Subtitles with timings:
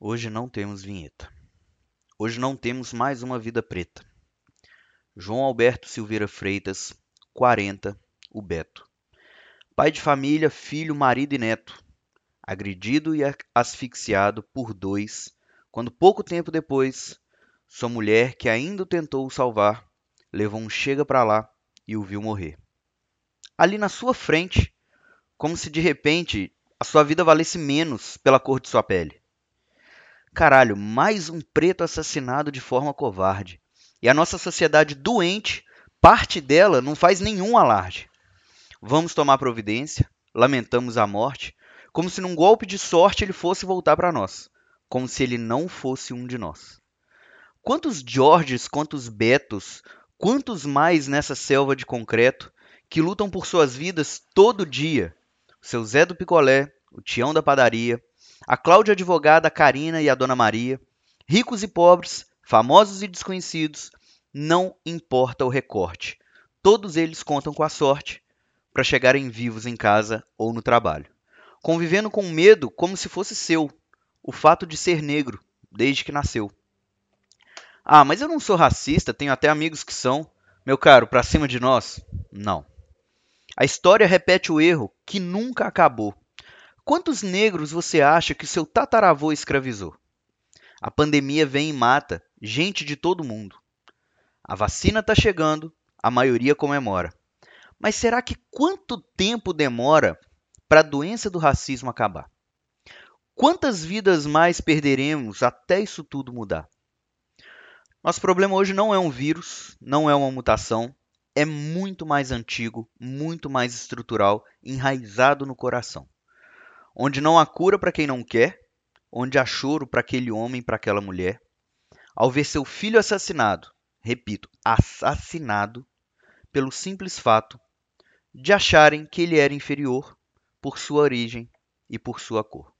[0.00, 1.28] Hoje não temos vinheta.
[2.16, 4.00] Hoje não temos mais uma vida preta.
[5.16, 6.94] João Alberto Silveira Freitas,
[7.34, 7.98] 40,
[8.30, 8.88] o Beto.
[9.74, 11.82] Pai de família, filho, marido e neto.
[12.40, 13.22] Agredido e
[13.52, 15.34] asfixiado por dois,
[15.68, 17.18] quando pouco tempo depois,
[17.66, 19.84] sua mulher, que ainda o tentou salvar,
[20.32, 21.50] levou um chega pra lá
[21.88, 22.56] e o viu morrer.
[23.58, 24.72] Ali na sua frente,
[25.36, 29.17] como se de repente a sua vida valesse menos pela cor de sua pele.
[30.34, 33.60] Caralho, mais um preto assassinado de forma covarde.
[34.00, 35.64] E a nossa sociedade doente,
[36.00, 38.08] parte dela não faz nenhum alarde.
[38.80, 41.54] Vamos tomar providência, lamentamos a morte,
[41.92, 44.48] como se num golpe de sorte ele fosse voltar para nós,
[44.88, 46.80] como se ele não fosse um de nós.
[47.60, 49.82] Quantos Georges, quantos Betos,
[50.16, 52.52] quantos mais nessa selva de concreto
[52.88, 55.14] que lutam por suas vidas todo dia?
[55.60, 58.00] O seu Zé do Picolé, o Tião da Padaria,
[58.48, 60.80] a Cláudia advogada, a Karina e a Dona Maria,
[61.28, 63.90] ricos e pobres, famosos e desconhecidos,
[64.32, 66.18] não importa o recorte.
[66.62, 68.22] Todos eles contam com a sorte
[68.72, 71.04] para chegarem vivos em casa ou no trabalho,
[71.62, 73.70] convivendo com medo como se fosse seu,
[74.22, 76.50] o fato de ser negro desde que nasceu.
[77.84, 80.26] Ah, mas eu não sou racista, tenho até amigos que são.
[80.64, 82.00] Meu caro, para cima de nós?
[82.32, 82.64] Não.
[83.54, 86.14] A história repete o erro que nunca acabou.
[86.88, 89.94] Quantos negros você acha que seu tataravô escravizou?
[90.80, 93.56] A pandemia vem e mata gente de todo mundo.
[94.42, 95.70] A vacina está chegando,
[96.02, 97.12] a maioria comemora.
[97.78, 100.18] Mas será que quanto tempo demora
[100.66, 102.30] para a doença do racismo acabar?
[103.34, 106.66] Quantas vidas mais perderemos até isso tudo mudar?
[108.02, 110.96] Nosso problema hoje não é um vírus, não é uma mutação,
[111.36, 116.08] é muito mais antigo, muito mais estrutural, enraizado no coração
[116.98, 118.58] onde não há cura para quem não quer,
[119.10, 121.40] onde há choro para aquele homem, para aquela mulher,
[122.14, 125.86] ao ver seu filho assassinado, repito, assassinado,
[126.50, 127.58] pelo simples fato
[128.34, 130.16] de acharem que ele era inferior
[130.60, 131.48] por sua origem
[131.88, 132.74] e por sua cor.